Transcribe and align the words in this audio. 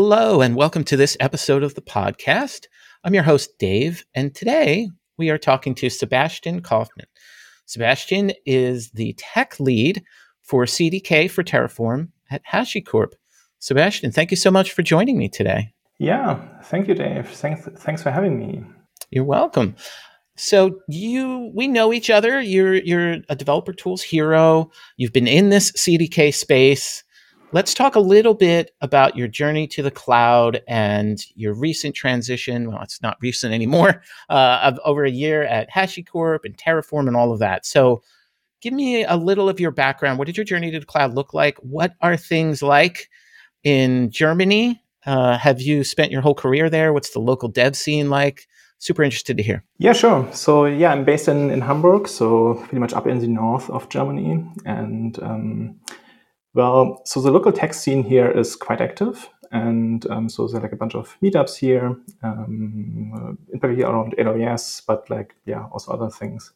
Hello, 0.00 0.40
and 0.40 0.54
welcome 0.54 0.84
to 0.84 0.96
this 0.96 1.16
episode 1.18 1.64
of 1.64 1.74
the 1.74 1.80
podcast. 1.80 2.66
I'm 3.02 3.14
your 3.14 3.24
host, 3.24 3.58
Dave, 3.58 4.04
and 4.14 4.32
today 4.32 4.88
we 5.16 5.28
are 5.28 5.38
talking 5.38 5.74
to 5.74 5.90
Sebastian 5.90 6.62
Korfmann. 6.62 7.08
Sebastian 7.66 8.30
is 8.46 8.92
the 8.92 9.16
tech 9.18 9.58
lead 9.58 10.04
for 10.44 10.66
CDK 10.66 11.28
for 11.28 11.42
Terraform 11.42 12.10
at 12.30 12.46
HashiCorp. 12.46 13.14
Sebastian, 13.58 14.12
thank 14.12 14.30
you 14.30 14.36
so 14.36 14.52
much 14.52 14.70
for 14.70 14.84
joining 14.84 15.18
me 15.18 15.28
today. 15.28 15.74
Yeah, 15.98 16.46
thank 16.62 16.86
you, 16.86 16.94
Dave. 16.94 17.28
Thanks, 17.30 17.68
thanks 17.78 18.00
for 18.00 18.12
having 18.12 18.38
me. 18.38 18.62
You're 19.10 19.24
welcome. 19.24 19.74
So 20.36 20.78
you, 20.86 21.50
we 21.56 21.66
know 21.66 21.92
each 21.92 22.08
other. 22.08 22.40
You're 22.40 22.74
you're 22.74 23.16
a 23.28 23.34
developer 23.34 23.72
tools 23.72 24.02
hero. 24.02 24.70
You've 24.96 25.12
been 25.12 25.26
in 25.26 25.50
this 25.50 25.72
CDK 25.72 26.32
space. 26.32 27.02
Let's 27.50 27.72
talk 27.72 27.94
a 27.94 28.00
little 28.00 28.34
bit 28.34 28.72
about 28.82 29.16
your 29.16 29.26
journey 29.26 29.66
to 29.68 29.82
the 29.82 29.90
cloud 29.90 30.60
and 30.68 31.18
your 31.34 31.54
recent 31.54 31.94
transition. 31.94 32.70
Well, 32.70 32.82
it's 32.82 33.00
not 33.00 33.16
recent 33.22 33.54
anymore. 33.54 34.02
Uh, 34.28 34.60
of 34.62 34.78
over 34.84 35.04
a 35.04 35.10
year 35.10 35.42
at 35.44 35.70
HashiCorp 35.70 36.40
and 36.44 36.54
Terraform 36.56 37.06
and 37.06 37.16
all 37.16 37.32
of 37.32 37.38
that. 37.38 37.64
So, 37.64 38.02
give 38.60 38.74
me 38.74 39.02
a 39.04 39.16
little 39.16 39.48
of 39.48 39.58
your 39.58 39.70
background. 39.70 40.18
What 40.18 40.26
did 40.26 40.36
your 40.36 40.44
journey 40.44 40.70
to 40.70 40.80
the 40.80 40.84
cloud 40.84 41.14
look 41.14 41.32
like? 41.32 41.56
What 41.58 41.94
are 42.02 42.16
things 42.16 42.62
like 42.62 43.08
in 43.64 44.10
Germany? 44.10 44.82
Uh, 45.06 45.38
have 45.38 45.62
you 45.62 45.82
spent 45.82 46.12
your 46.12 46.20
whole 46.20 46.34
career 46.34 46.68
there? 46.68 46.92
What's 46.92 47.10
the 47.10 47.20
local 47.20 47.48
dev 47.48 47.74
scene 47.74 48.10
like? 48.10 48.46
Super 48.78 49.02
interested 49.02 49.38
to 49.38 49.42
hear. 49.42 49.64
Yeah, 49.78 49.94
sure. 49.94 50.28
So 50.32 50.66
yeah, 50.66 50.92
I'm 50.92 51.04
based 51.04 51.28
in, 51.28 51.50
in 51.50 51.62
Hamburg, 51.62 52.06
so 52.08 52.54
pretty 52.54 52.80
much 52.80 52.92
up 52.92 53.06
in 53.06 53.18
the 53.18 53.28
north 53.28 53.70
of 53.70 53.88
Germany, 53.88 54.44
and 54.66 55.18
um, 55.22 55.80
well, 56.58 57.02
so 57.04 57.20
the 57.20 57.30
local 57.30 57.52
tech 57.52 57.72
scene 57.72 58.02
here 58.02 58.28
is 58.28 58.56
quite 58.56 58.80
active. 58.80 59.30
And 59.52 60.04
um, 60.10 60.28
so 60.28 60.48
there's 60.48 60.60
like 60.60 60.72
a 60.72 60.76
bunch 60.76 60.96
of 60.96 61.16
meetups 61.22 61.56
here, 61.56 61.96
um, 62.24 63.38
in 63.52 63.60
particular 63.60 63.92
around 63.92 64.16
AWS, 64.18 64.82
but 64.84 65.08
like, 65.08 65.36
yeah, 65.46 65.66
also 65.70 65.92
other 65.92 66.10
things. 66.10 66.52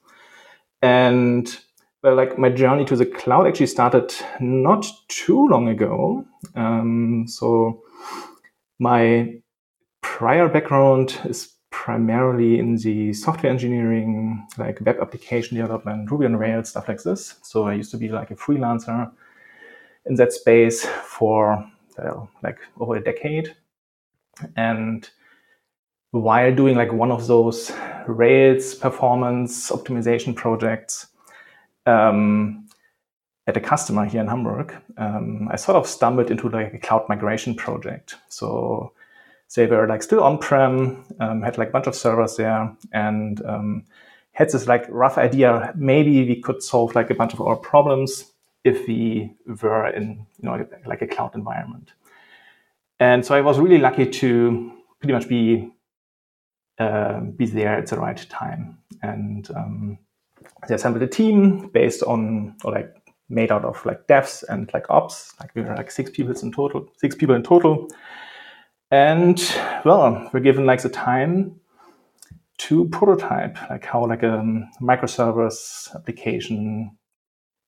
And 0.82 1.56
well, 2.02 2.16
like 2.16 2.36
my 2.36 2.48
journey 2.48 2.84
to 2.86 2.96
the 2.96 3.06
cloud 3.06 3.46
actually 3.46 3.68
started 3.68 4.12
not 4.40 4.84
too 5.06 5.46
long 5.46 5.68
ago. 5.68 6.26
Um, 6.56 7.26
so 7.28 7.84
my 8.80 9.36
prior 10.00 10.48
background 10.48 11.16
is 11.26 11.52
primarily 11.70 12.58
in 12.58 12.74
the 12.74 13.12
software 13.12 13.52
engineering, 13.52 14.44
like 14.58 14.80
web 14.80 14.96
application 15.00 15.58
development, 15.58 16.10
Ruby 16.10 16.26
on 16.26 16.34
Rails, 16.34 16.70
stuff 16.70 16.88
like 16.88 17.04
this. 17.04 17.36
So 17.42 17.68
I 17.68 17.74
used 17.74 17.92
to 17.92 17.96
be 17.96 18.08
like 18.08 18.32
a 18.32 18.34
freelancer 18.34 19.12
in 20.06 20.14
that 20.16 20.32
space 20.32 20.84
for 20.84 21.64
like 22.42 22.58
over 22.78 22.96
a 22.96 23.02
decade. 23.02 23.54
And 24.56 25.08
while 26.10 26.54
doing 26.54 26.76
like 26.76 26.92
one 26.92 27.10
of 27.10 27.26
those 27.26 27.72
Rails 28.06 28.74
performance 28.74 29.70
optimization 29.70 30.34
projects 30.34 31.06
um, 31.86 32.68
at 33.46 33.56
a 33.56 33.60
customer 33.60 34.04
here 34.04 34.20
in 34.20 34.28
Hamburg, 34.28 34.74
um, 34.96 35.48
I 35.50 35.56
sort 35.56 35.76
of 35.76 35.86
stumbled 35.86 36.30
into 36.30 36.48
like 36.48 36.74
a 36.74 36.78
cloud 36.78 37.08
migration 37.08 37.54
project. 37.54 38.16
So 38.28 38.92
they 39.54 39.66
were 39.66 39.86
like 39.86 40.02
still 40.02 40.22
on-prem, 40.22 41.04
um, 41.20 41.42
had 41.42 41.58
like 41.58 41.68
a 41.68 41.72
bunch 41.72 41.86
of 41.86 41.94
servers 41.94 42.36
there, 42.36 42.74
and 42.92 43.44
um, 43.44 43.84
had 44.32 44.50
this 44.50 44.66
like 44.66 44.86
rough 44.88 45.18
idea 45.18 45.72
maybe 45.76 46.26
we 46.26 46.40
could 46.40 46.62
solve 46.62 46.94
like 46.94 47.10
a 47.10 47.14
bunch 47.14 47.34
of 47.34 47.40
our 47.40 47.56
problems 47.56 48.32
if 48.64 48.86
we 48.86 49.34
were 49.62 49.88
in 49.88 50.26
you 50.38 50.48
know 50.48 50.66
like 50.86 51.02
a 51.02 51.06
cloud 51.06 51.34
environment. 51.34 51.92
And 53.00 53.24
so 53.26 53.34
I 53.34 53.40
was 53.40 53.58
really 53.58 53.78
lucky 53.78 54.06
to 54.06 54.72
pretty 55.00 55.12
much 55.12 55.28
be 55.28 55.72
uh, 56.78 57.20
be 57.20 57.46
there 57.46 57.76
at 57.76 57.86
the 57.88 57.96
right 57.96 58.26
time. 58.28 58.78
And 59.02 59.50
um, 59.56 59.98
they 60.68 60.74
assembled 60.74 61.02
a 61.02 61.08
team 61.08 61.68
based 61.68 62.02
on 62.02 62.56
or 62.64 62.72
like 62.72 62.94
made 63.28 63.50
out 63.50 63.64
of 63.64 63.84
like 63.84 64.06
devs 64.06 64.44
and 64.48 64.70
like 64.72 64.88
ops. 64.90 65.34
Like 65.40 65.54
we 65.54 65.62
were 65.62 65.74
like 65.74 65.90
six 65.90 66.10
people 66.10 66.34
in 66.34 66.52
total, 66.52 66.88
six 66.96 67.14
people 67.14 67.34
in 67.34 67.42
total. 67.42 67.88
And 68.90 69.42
well, 69.84 70.30
we're 70.32 70.40
given 70.40 70.66
like 70.66 70.82
the 70.82 70.88
time 70.88 71.60
to 72.58 72.88
prototype 72.90 73.58
like 73.70 73.84
how 73.84 74.06
like 74.06 74.22
a 74.22 74.44
microservice 74.80 75.92
application 75.96 76.96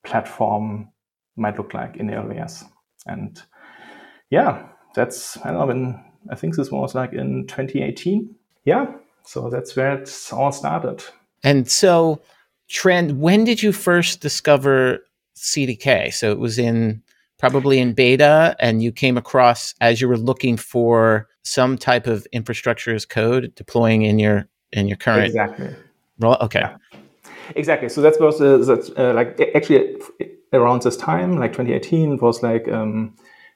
platform 0.05 0.89
might 1.35 1.57
look 1.57 1.73
like 1.73 1.97
in 1.97 2.07
AWS. 2.07 2.63
And 3.05 3.41
yeah, 4.29 4.67
that's 4.95 5.37
I 5.37 5.51
don't 5.51 5.59
know 5.59 5.65
when 5.67 6.03
I 6.29 6.35
think 6.35 6.55
this 6.55 6.71
was 6.71 6.95
like 6.95 7.13
in 7.13 7.47
2018. 7.47 8.33
Yeah, 8.63 8.93
so 9.23 9.49
that's 9.49 9.75
where 9.75 9.99
it's 9.99 10.33
all 10.33 10.51
started. 10.51 11.03
And 11.43 11.69
so, 11.69 12.21
Trend, 12.67 13.19
when 13.19 13.43
did 13.43 13.61
you 13.61 13.71
first 13.71 14.21
discover 14.21 14.99
CDK? 15.35 16.11
So 16.13 16.31
it 16.31 16.39
was 16.39 16.57
in 16.57 17.03
probably 17.37 17.79
in 17.79 17.93
beta, 17.93 18.55
and 18.59 18.81
you 18.81 18.91
came 18.91 19.17
across 19.17 19.75
as 19.81 20.01
you 20.01 20.07
were 20.07 20.17
looking 20.17 20.57
for 20.57 21.27
some 21.43 21.77
type 21.77 22.07
of 22.07 22.25
infrastructure 22.31 22.95
as 22.95 23.05
code 23.05 23.53
deploying 23.55 24.03
in 24.03 24.17
your 24.17 24.47
in 24.71 24.87
your 24.87 24.97
current 24.97 25.27
exactly. 25.27 25.69
Role? 26.19 26.37
Okay. 26.41 26.61
Yeah. 26.61 26.77
Exactly. 27.55 27.89
So 27.89 28.01
that 28.01 28.19
was 28.19 28.41
uh, 28.41 28.57
that, 28.57 28.93
uh, 28.97 29.13
like 29.13 29.39
actually 29.55 29.97
around 30.53 30.81
this 30.81 30.97
time, 30.97 31.37
like 31.37 31.51
2018, 31.51 32.17
was 32.17 32.41
like 32.41 32.67
um, 32.69 33.15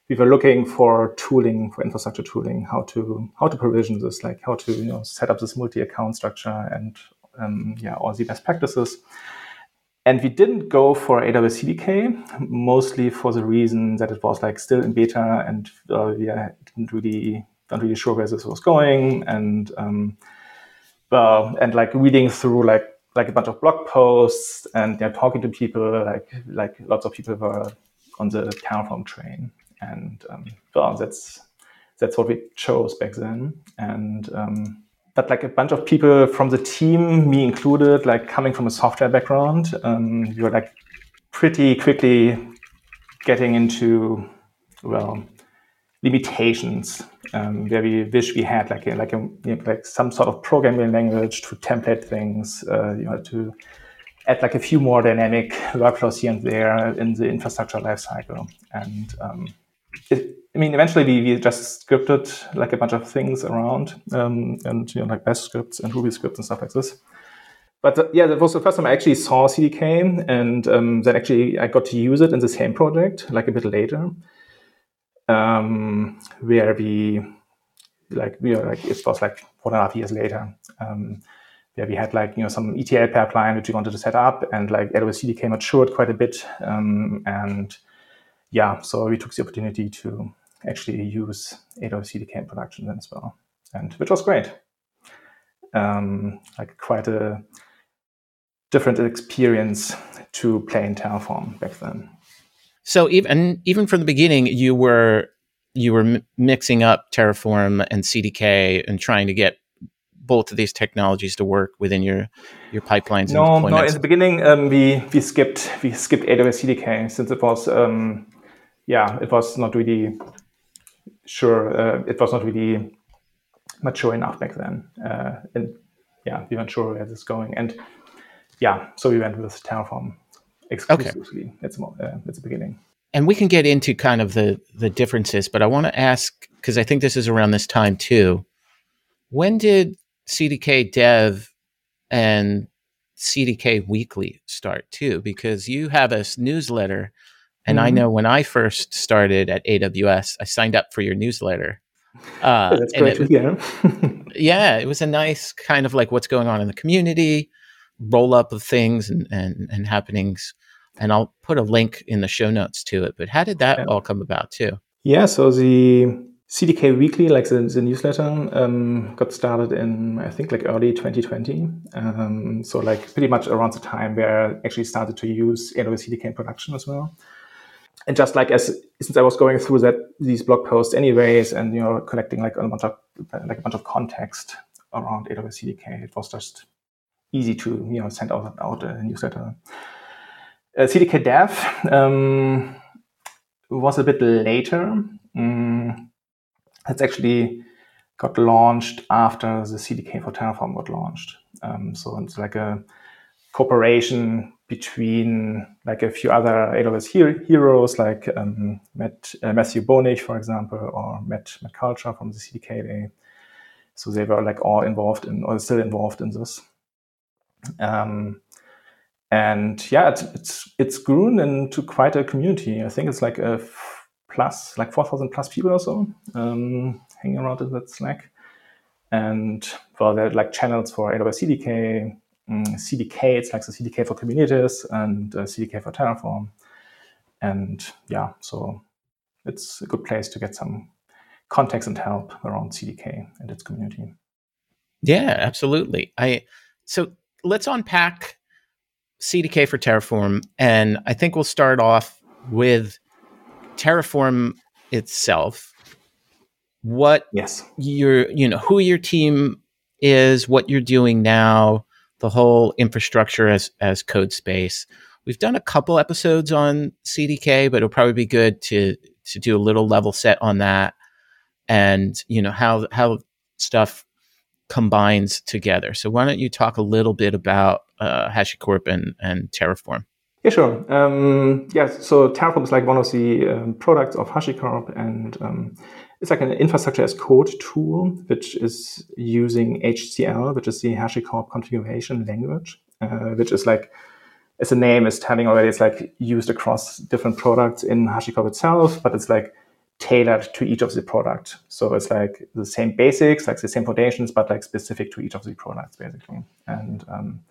we 0.09 0.15
were 0.15 0.27
looking 0.27 0.65
for 0.65 1.13
tooling 1.15 1.71
for 1.71 1.83
infrastructure 1.83 2.23
tooling, 2.23 2.65
how 2.69 2.83
to 2.83 3.29
how 3.39 3.47
to 3.47 3.57
provision 3.57 3.99
this, 3.99 4.23
like 4.23 4.39
how 4.45 4.55
to 4.55 4.71
you 4.71 4.85
know 4.85 5.03
set 5.03 5.29
up 5.29 5.39
this 5.39 5.57
multi-account 5.57 6.15
structure 6.15 6.69
and 6.71 6.97
um, 7.39 7.75
yeah, 7.79 7.95
all 7.95 8.13
the 8.13 8.23
best 8.23 8.43
practices. 8.43 8.97
And 10.05 10.21
we 10.23 10.29
didn't 10.29 10.69
go 10.69 10.93
for 10.93 11.21
AWS 11.21 11.63
CDK 11.63 12.49
mostly 12.49 13.09
for 13.09 13.31
the 13.31 13.45
reason 13.45 13.97
that 13.97 14.11
it 14.11 14.23
was 14.23 14.41
like 14.41 14.57
still 14.57 14.83
in 14.83 14.93
beta 14.93 15.45
and 15.47 15.69
uh, 15.89 16.13
we 16.17 16.25
didn't 16.25 16.91
really 16.91 17.45
not 17.69 17.81
really 17.81 17.95
sure 17.95 18.15
where 18.15 18.27
this 18.27 18.45
was 18.45 18.59
going 18.59 19.23
and 19.27 19.71
um, 19.77 20.17
well, 21.11 21.55
and 21.61 21.75
like 21.75 21.93
reading 21.93 22.29
through 22.29 22.65
like 22.65 22.83
like 23.15 23.27
a 23.27 23.31
bunch 23.31 23.47
of 23.47 23.59
blog 23.59 23.87
posts 23.87 24.67
and 24.75 24.99
they're 24.99 25.11
talking 25.11 25.41
to 25.41 25.49
people 25.49 26.05
like 26.05 26.31
like 26.47 26.75
lots 26.87 27.05
of 27.05 27.11
people 27.11 27.35
were 27.35 27.71
on 28.19 28.29
the 28.29 28.43
Terraform 28.63 29.05
train. 29.05 29.51
And 29.81 30.23
um, 30.29 30.45
well 30.75 30.95
that's 30.95 31.39
that's 31.99 32.17
what 32.17 32.27
we 32.27 32.41
chose 32.55 32.95
back 32.95 33.13
then. 33.13 33.53
And 33.77 34.29
um, 34.33 34.83
but 35.15 35.29
like 35.29 35.43
a 35.43 35.49
bunch 35.49 35.71
of 35.71 35.85
people 35.85 36.27
from 36.27 36.49
the 36.49 36.57
team 36.57 37.29
me 37.29 37.43
included 37.43 38.05
like 38.05 38.27
coming 38.27 38.53
from 38.53 38.67
a 38.67 38.71
software 38.71 39.09
background 39.09 39.73
um, 39.83 40.21
we 40.21 40.49
like 40.49 40.73
pretty 41.31 41.75
quickly 41.75 42.37
getting 43.25 43.55
into 43.55 44.29
well 44.83 45.21
limitations 46.01 47.03
um, 47.33 47.67
where 47.67 47.83
we 47.83 48.03
wish 48.03 48.35
we 48.35 48.41
had 48.41 48.69
like 48.69 48.87
a, 48.87 48.95
like 48.95 49.13
a 49.13 49.29
like 49.65 49.85
some 49.85 50.11
sort 50.11 50.29
of 50.29 50.41
programming 50.41 50.91
language 50.91 51.41
to 51.41 51.55
template 51.57 52.03
things, 52.03 52.63
uh, 52.69 52.93
you 52.93 53.03
know, 53.03 53.21
to 53.21 53.53
add 54.27 54.41
like 54.41 54.55
a 54.55 54.59
few 54.59 54.79
more 54.79 55.01
dynamic 55.01 55.51
workflows 55.73 56.19
here 56.19 56.31
and 56.31 56.43
there 56.43 56.93
in 56.97 57.13
the 57.13 57.27
infrastructure 57.27 57.79
lifecycle. 57.79 58.47
And 58.73 59.13
um, 59.19 59.47
it, 60.09 60.37
I 60.55 60.59
mean, 60.59 60.73
eventually 60.73 61.03
we, 61.03 61.21
we 61.21 61.39
just 61.39 61.85
scripted 61.85 62.55
like 62.55 62.73
a 62.73 62.77
bunch 62.77 62.93
of 62.93 63.09
things 63.09 63.43
around 63.43 64.01
um, 64.13 64.57
and 64.65 64.93
you 64.93 65.01
know 65.01 65.07
like 65.07 65.25
Bash 65.25 65.41
scripts 65.41 65.79
and 65.79 65.93
Ruby 65.93 66.11
scripts 66.11 66.39
and 66.39 66.45
stuff 66.45 66.61
like 66.61 66.71
this. 66.71 66.97
But 67.81 67.97
uh, 67.97 68.07
yeah, 68.13 68.27
that 68.27 68.39
was 68.39 68.53
the 68.53 68.59
first 68.59 68.77
time 68.77 68.85
I 68.85 68.91
actually 68.91 69.15
saw 69.15 69.47
CDK, 69.47 70.25
and 70.27 70.67
um, 70.67 71.01
then 71.03 71.15
actually 71.15 71.57
I 71.57 71.67
got 71.67 71.85
to 71.85 71.97
use 71.97 72.19
it 72.19 72.33
in 72.33 72.39
the 72.39 72.49
same 72.49 72.73
project 72.73 73.31
like 73.31 73.47
a 73.47 73.51
bit 73.51 73.63
later 73.63 74.11
um, 75.29 76.19
where 76.41 76.73
we 76.73 77.21
like 78.09 78.37
we 78.41 78.55
are 78.55 78.65
like 78.65 78.83
it 78.85 79.05
was 79.05 79.21
like 79.21 79.39
four 79.61 79.71
and 79.71 79.75
a 79.75 79.81
half 79.81 79.95
years 79.95 80.11
later 80.11 80.53
um, 80.81 81.21
where 81.75 81.87
we 81.87 81.95
had 81.95 82.13
like 82.13 82.35
you 82.35 82.43
know 82.43 82.49
some 82.49 82.77
ETL 82.77 83.07
pipeline 83.07 83.55
which 83.55 83.67
we 83.67 83.73
wanted 83.73 83.91
to 83.91 83.97
set 83.97 84.15
up 84.15 84.43
and 84.51 84.71
like 84.71 84.91
AWS 84.91 85.23
CDK 85.23 85.49
matured 85.49 85.93
quite 85.93 86.09
a 86.09 86.13
bit 86.13 86.45
um, 86.61 87.23
and 87.25 87.77
yeah 88.51 88.81
so 88.81 89.07
we 89.07 89.17
took 89.17 89.33
the 89.33 89.43
opportunity 89.43 89.89
to 89.89 90.33
actually 90.67 91.03
use 91.03 91.53
AWS 91.81 92.11
CDK 92.11 92.35
in 92.37 92.45
production 92.45 92.87
then 92.87 92.97
as 92.97 93.09
well 93.11 93.37
and 93.73 93.93
which 93.93 94.09
was 94.09 94.21
great 94.23 94.51
um, 95.73 96.39
like 96.57 96.75
quite 96.77 97.07
a 97.07 97.43
different 98.71 98.99
experience 98.99 99.95
to 100.31 100.61
play 100.61 100.85
in 100.85 100.95
Terraform 100.95 101.59
back 101.59 101.77
then. 101.79 102.09
So 102.89 103.07
even 103.11 103.61
even 103.65 103.85
from 103.85 103.99
the 103.99 104.05
beginning, 104.05 104.47
you 104.47 104.73
were 104.73 105.29
you 105.75 105.93
were 105.93 105.99
m- 105.99 106.25
mixing 106.39 106.81
up 106.81 107.11
Terraform 107.11 107.85
and 107.91 108.01
CDK 108.03 108.83
and 108.87 108.99
trying 108.99 109.27
to 109.27 109.33
get 109.35 109.57
both 110.15 110.49
of 110.49 110.57
these 110.57 110.73
technologies 110.73 111.35
to 111.35 111.45
work 111.45 111.73
within 111.77 112.01
your 112.01 112.29
your 112.71 112.81
pipelines. 112.81 113.31
No, 113.31 113.59
no. 113.59 113.83
In 113.83 113.93
the 113.93 113.99
beginning, 113.99 114.41
um, 114.41 114.69
we 114.69 115.03
we 115.13 115.21
skipped 115.21 115.71
we 115.83 115.91
skipped 115.91 116.23
AWS 116.23 116.65
CDK 116.65 117.11
since 117.11 117.29
it 117.29 117.39
was 117.43 117.67
um, 117.67 118.25
yeah 118.87 119.19
it 119.21 119.31
was 119.31 119.55
not 119.55 119.75
really 119.75 120.17
sure 121.27 121.69
uh, 121.79 122.03
it 122.07 122.19
was 122.19 122.33
not 122.33 122.43
really 122.43 122.91
mature 123.83 124.15
enough 124.15 124.39
back 124.39 124.55
then. 124.55 124.89
Uh, 125.05 125.35
and 125.53 125.75
yeah, 126.25 126.47
we 126.49 126.57
weren't 126.57 126.71
sure 126.71 126.95
where 126.95 127.05
this 127.05 127.19
is 127.19 127.23
going. 127.23 127.53
And 127.55 127.79
yeah, 128.59 128.89
so 128.95 129.11
we 129.11 129.19
went 129.19 129.37
with 129.37 129.61
Terraform 129.61 130.15
exclusively. 130.69 131.43
Okay. 131.43 131.53
It's, 131.61 131.79
uh, 131.79 132.17
it's 132.25 132.37
the 132.37 132.43
beginning. 132.43 132.79
And 133.13 133.27
we 133.27 133.35
can 133.35 133.47
get 133.47 133.65
into 133.65 133.95
kind 133.95 134.21
of 134.21 134.33
the, 134.33 134.59
the 134.75 134.89
differences, 134.89 135.49
but 135.49 135.61
I 135.61 135.67
want 135.67 135.87
to 135.87 135.99
ask, 135.99 136.47
because 136.57 136.77
I 136.77 136.83
think 136.83 137.01
this 137.01 137.17
is 137.17 137.27
around 137.27 137.51
this 137.51 137.65
time 137.65 137.97
too. 137.97 138.45
When 139.29 139.57
did 139.57 139.95
CDK 140.27 140.91
Dev 140.91 141.51
and 142.11 142.67
CDK 143.17 143.87
Weekly 143.87 144.41
start 144.45 144.89
too? 144.91 145.21
Because 145.21 145.67
you 145.67 145.89
have 145.89 146.11
a 146.11 146.23
newsletter. 146.37 147.11
And 147.65 147.77
mm-hmm. 147.77 147.85
I 147.85 147.89
know 147.89 148.09
when 148.09 148.25
I 148.25 148.43
first 148.43 148.93
started 148.93 149.49
at 149.49 149.65
AWS, 149.65 150.37
I 150.39 150.43
signed 150.43 150.75
up 150.75 150.93
for 150.93 151.01
your 151.01 151.15
newsletter 151.15 151.81
uh, 152.41 152.75
That's 152.79 152.93
great. 152.93 153.19
It, 153.19 153.31
yeah. 153.31 153.55
yeah, 154.35 154.77
it 154.77 154.87
was 154.87 155.01
a 155.01 155.07
nice 155.07 155.51
kind 155.51 155.85
of 155.85 155.93
like 155.93 156.11
what's 156.11 156.27
going 156.27 156.47
on 156.47 156.61
in 156.61 156.67
the 156.67 156.73
community, 156.73 157.49
roll 157.99 158.33
up 158.33 158.51
of 158.51 158.63
things 158.63 159.09
and, 159.09 159.27
and, 159.31 159.69
and 159.71 159.87
happenings. 159.87 160.53
And 160.99 161.11
I'll 161.11 161.33
put 161.41 161.57
a 161.57 161.63
link 161.63 162.03
in 162.07 162.21
the 162.21 162.27
show 162.27 162.51
notes 162.51 162.83
to 162.85 163.03
it. 163.05 163.15
But 163.17 163.29
how 163.29 163.43
did 163.43 163.59
that 163.59 163.79
yeah. 163.79 163.85
all 163.85 164.01
come 164.01 164.21
about 164.21 164.51
too? 164.51 164.79
Yeah, 165.03 165.25
so 165.25 165.49
the 165.49 166.07
CDK 166.49 166.97
Weekly, 166.97 167.29
like 167.29 167.47
the, 167.47 167.61
the 167.61 167.81
newsletter, 167.81 168.49
um, 168.51 169.15
got 169.15 169.31
started 169.31 169.71
in 169.71 170.19
I 170.19 170.29
think 170.29 170.51
like 170.51 170.63
early 170.65 170.93
2020. 170.93 171.69
Um, 171.93 172.63
so 172.63 172.79
like 172.79 173.13
pretty 173.13 173.27
much 173.27 173.47
around 173.47 173.73
the 173.73 173.79
time 173.79 174.15
where 174.15 174.47
I 174.47 174.55
actually 174.65 174.83
started 174.83 175.15
to 175.17 175.27
use 175.27 175.73
AWS 175.73 176.09
CDK 176.09 176.25
in 176.25 176.33
production 176.33 176.75
as 176.75 176.85
well 176.85 177.15
and 178.07 178.15
just 178.15 178.35
like 178.35 178.51
as 178.51 178.75
since 179.01 179.17
I 179.17 179.21
was 179.21 179.35
going 179.35 179.59
through 179.59 179.79
that 179.79 179.95
these 180.19 180.43
blog 180.43 180.65
posts 180.65 180.93
anyways, 180.93 181.53
and 181.53 181.73
you 181.73 181.81
know 181.81 181.99
collecting 182.01 182.41
like 182.41 182.55
a 182.57 182.67
bunch 182.67 182.83
of 182.83 182.97
like 183.47 183.59
a 183.59 183.61
bunch 183.61 183.75
of 183.75 183.83
context 183.83 184.55
around 184.93 185.29
AWS 185.29 185.63
CDK, 185.63 186.03
it 186.03 186.15
was 186.15 186.29
just 186.29 186.65
easy 187.31 187.53
to 187.55 187.69
you 187.91 188.01
know 188.01 188.09
send 188.09 188.31
out 188.31 188.55
out 188.61 188.83
a 188.83 189.03
newsletter. 189.03 189.55
Uh, 190.79 190.83
CDK 190.83 191.21
Dev 191.21 191.91
um, 191.91 192.73
was 193.69 193.99
a 193.99 194.03
bit 194.03 194.21
later. 194.21 195.03
Um, 195.35 196.09
it's 196.87 197.01
actually 197.01 197.65
got 198.15 198.37
launched 198.37 199.01
after 199.09 199.65
the 199.65 199.75
CDK 199.75 200.23
for 200.23 200.31
Terraform 200.31 200.73
got 200.75 200.87
launched. 200.87 201.35
Um, 201.63 201.93
so 201.93 202.17
it's 202.19 202.37
like 202.37 202.55
a 202.55 202.81
cooperation 203.51 204.53
between 204.69 205.67
like 205.85 206.01
a 206.01 206.09
few 206.09 206.31
other 206.31 206.71
AWS 206.73 207.07
he- 207.07 207.45
heroes 207.45 207.99
like 207.99 208.29
um, 208.37 208.79
Matt, 208.95 209.35
uh, 209.43 209.51
Matthew 209.51 209.81
Bonig, 209.81 210.21
for 210.21 210.37
example, 210.37 210.91
or 210.93 211.21
Matt, 211.27 211.57
Matt 211.61 211.73
Coulter 211.73 212.13
from 212.13 212.31
the 212.31 212.39
CDK 212.39 212.87
Day. 212.87 213.11
So 213.95 214.11
they 214.11 214.23
were 214.23 214.41
like 214.41 214.63
all 214.63 214.83
involved 214.83 215.25
in, 215.25 215.43
or 215.43 215.59
still 215.59 215.81
involved 215.81 216.21
in 216.21 216.29
this. 216.29 216.61
Um, 217.81 218.39
and 219.31 219.91
yeah, 219.91 220.09
it's, 220.09 220.23
it's, 220.23 220.73
it's 220.79 220.97
grown 220.97 221.39
into 221.39 221.81
quite 221.83 222.15
a 222.15 222.23
community. 222.23 222.83
I 222.83 222.89
think 222.89 223.09
it's 223.09 223.21
like 223.21 223.37
a 223.37 223.59
f- 223.61 224.07
plus, 224.31 224.77
like 224.77 224.91
4,000 224.93 225.29
plus 225.29 225.49
people 225.49 225.71
or 225.71 225.79
so 225.79 226.07
um, 226.35 227.01
hanging 227.21 227.37
around 227.37 227.61
in 227.61 227.71
that 227.71 227.89
Slack. 227.89 228.29
And 229.11 229.67
well, 229.99 230.15
there 230.15 230.27
are 230.27 230.31
like 230.31 230.51
channels 230.51 230.91
for 230.91 231.13
AWS 231.13 231.63
CDK, 231.63 232.17
mm, 232.49 232.67
CDK. 232.75 233.23
It's 233.37 233.53
like 233.53 233.65
the 233.65 233.71
CDK 233.71 234.05
for 234.07 234.15
Kubernetes 234.15 234.85
and 234.91 235.35
uh, 235.35 235.43
CDK 235.43 235.81
for 235.83 235.91
Terraform. 235.91 236.49
And 237.41 237.85
yeah, 238.07 238.33
so 238.39 238.81
it's 239.45 239.81
a 239.81 239.85
good 239.85 240.03
place 240.03 240.27
to 240.29 240.39
get 240.39 240.55
some 240.55 240.89
context 241.49 241.87
and 241.87 241.97
help 241.97 242.33
around 242.45 242.71
CDK 242.71 243.27
and 243.39 243.51
its 243.51 243.63
community. 243.63 244.13
Yeah, 245.01 245.35
absolutely. 245.39 246.13
I 246.17 246.45
so 246.85 247.11
let's 247.43 247.67
unpack 247.67 248.37
CDK 249.21 249.67
for 249.67 249.77
Terraform, 249.77 250.43
and 250.57 250.97
I 251.05 251.13
think 251.13 251.35
we'll 251.35 251.43
start 251.43 251.79
off 251.79 252.19
with 252.51 252.97
Terraform 253.75 254.53
itself. 254.91 255.73
What 256.81 257.25
yes 257.33 257.63
your 257.77 258.29
you 258.31 258.47
know 258.47 258.57
who 258.57 258.79
your 258.79 258.97
team 258.97 259.61
is, 260.01 260.47
what 260.47 260.69
you're 260.69 260.79
doing 260.79 261.21
now, 261.21 261.85
the 262.19 262.29
whole 262.29 262.73
infrastructure 262.77 263.47
as 263.49 263.71
as 263.81 264.03
code 264.03 264.31
space. 264.31 264.87
We've 265.25 265.39
done 265.39 265.55
a 265.55 265.61
couple 265.61 265.99
episodes 265.99 266.51
on 266.51 266.93
CDK, 267.05 267.69
but 267.69 267.77
it'll 267.77 267.89
probably 267.89 268.13
be 268.13 268.25
good 268.25 268.61
to 268.63 268.95
to 269.25 269.39
do 269.39 269.55
a 269.55 269.59
little 269.59 269.87
level 269.87 270.13
set 270.13 270.37
on 270.41 270.59
that, 270.59 270.93
and 271.67 272.15
you 272.27 272.41
know 272.41 272.51
how 272.51 272.87
how 272.91 273.19
stuff 273.57 274.05
combines 274.69 275.41
together. 275.41 275.93
So 275.93 276.09
why 276.09 276.25
don't 276.25 276.39
you 276.39 276.49
talk 276.49 276.77
a 276.77 276.81
little 276.81 277.13
bit 277.13 277.33
about 277.33 277.81
uh, 277.99 278.29
HashiCorp 278.29 278.87
and, 278.87 279.15
and 279.19 279.51
Terraform? 279.51 280.05
Yeah, 280.43 280.51
sure. 280.51 280.93
Um, 280.93 281.67
yeah, 281.73 281.87
so 281.87 282.29
Terraform 282.29 282.63
is 282.63 282.71
like 282.71 282.85
one 282.85 282.97
of 282.97 283.11
the 283.11 283.49
um, 283.49 283.73
products 283.73 284.15
of 284.15 284.29
HashiCorp, 284.29 284.97
and 284.97 285.37
um, 285.41 285.75
it's 286.21 286.31
like 286.31 286.39
an 286.39 286.53
infrastructure 286.53 287.03
as 287.03 287.13
code 287.13 287.49
tool, 287.59 288.11
which 288.27 288.55
is 288.55 289.03
using 289.17 289.81
HCL, 289.81 290.55
which 290.55 290.67
is 290.67 290.81
the 290.81 290.95
HashiCorp 290.95 291.51
configuration 291.51 292.25
language, 292.25 292.81
uh, 293.01 293.35
which 293.35 293.51
is 293.51 293.65
like, 293.65 293.91
as 294.61 294.69
the 294.69 294.75
name 294.75 295.05
is 295.07 295.19
telling 295.19 295.47
already, 295.47 295.67
it's 295.67 295.81
like 295.81 296.13
used 296.19 296.49
across 296.49 296.97
different 296.97 297.37
products 297.37 297.83
in 297.83 298.07
HashiCorp 298.07 298.47
itself, 298.47 299.03
but 299.03 299.13
it's 299.13 299.29
like 299.29 299.53
tailored 299.99 300.47
to 300.53 300.63
each 300.63 300.81
of 300.81 300.93
the 300.93 301.01
product. 301.01 301.57
So 301.67 301.93
it's 301.93 302.09
like 302.09 302.47
the 302.55 302.65
same 302.65 302.95
basics, 302.95 303.47
like 303.47 303.59
the 303.59 303.67
same 303.67 303.85
foundations, 303.85 304.31
but 304.31 304.49
like 304.49 304.63
specific 304.63 305.11
to 305.13 305.21
each 305.21 305.35
of 305.35 305.43
the 305.43 305.53
products, 305.53 305.97
basically. 305.97 306.43
And 306.67 307.03
um, 307.09 307.41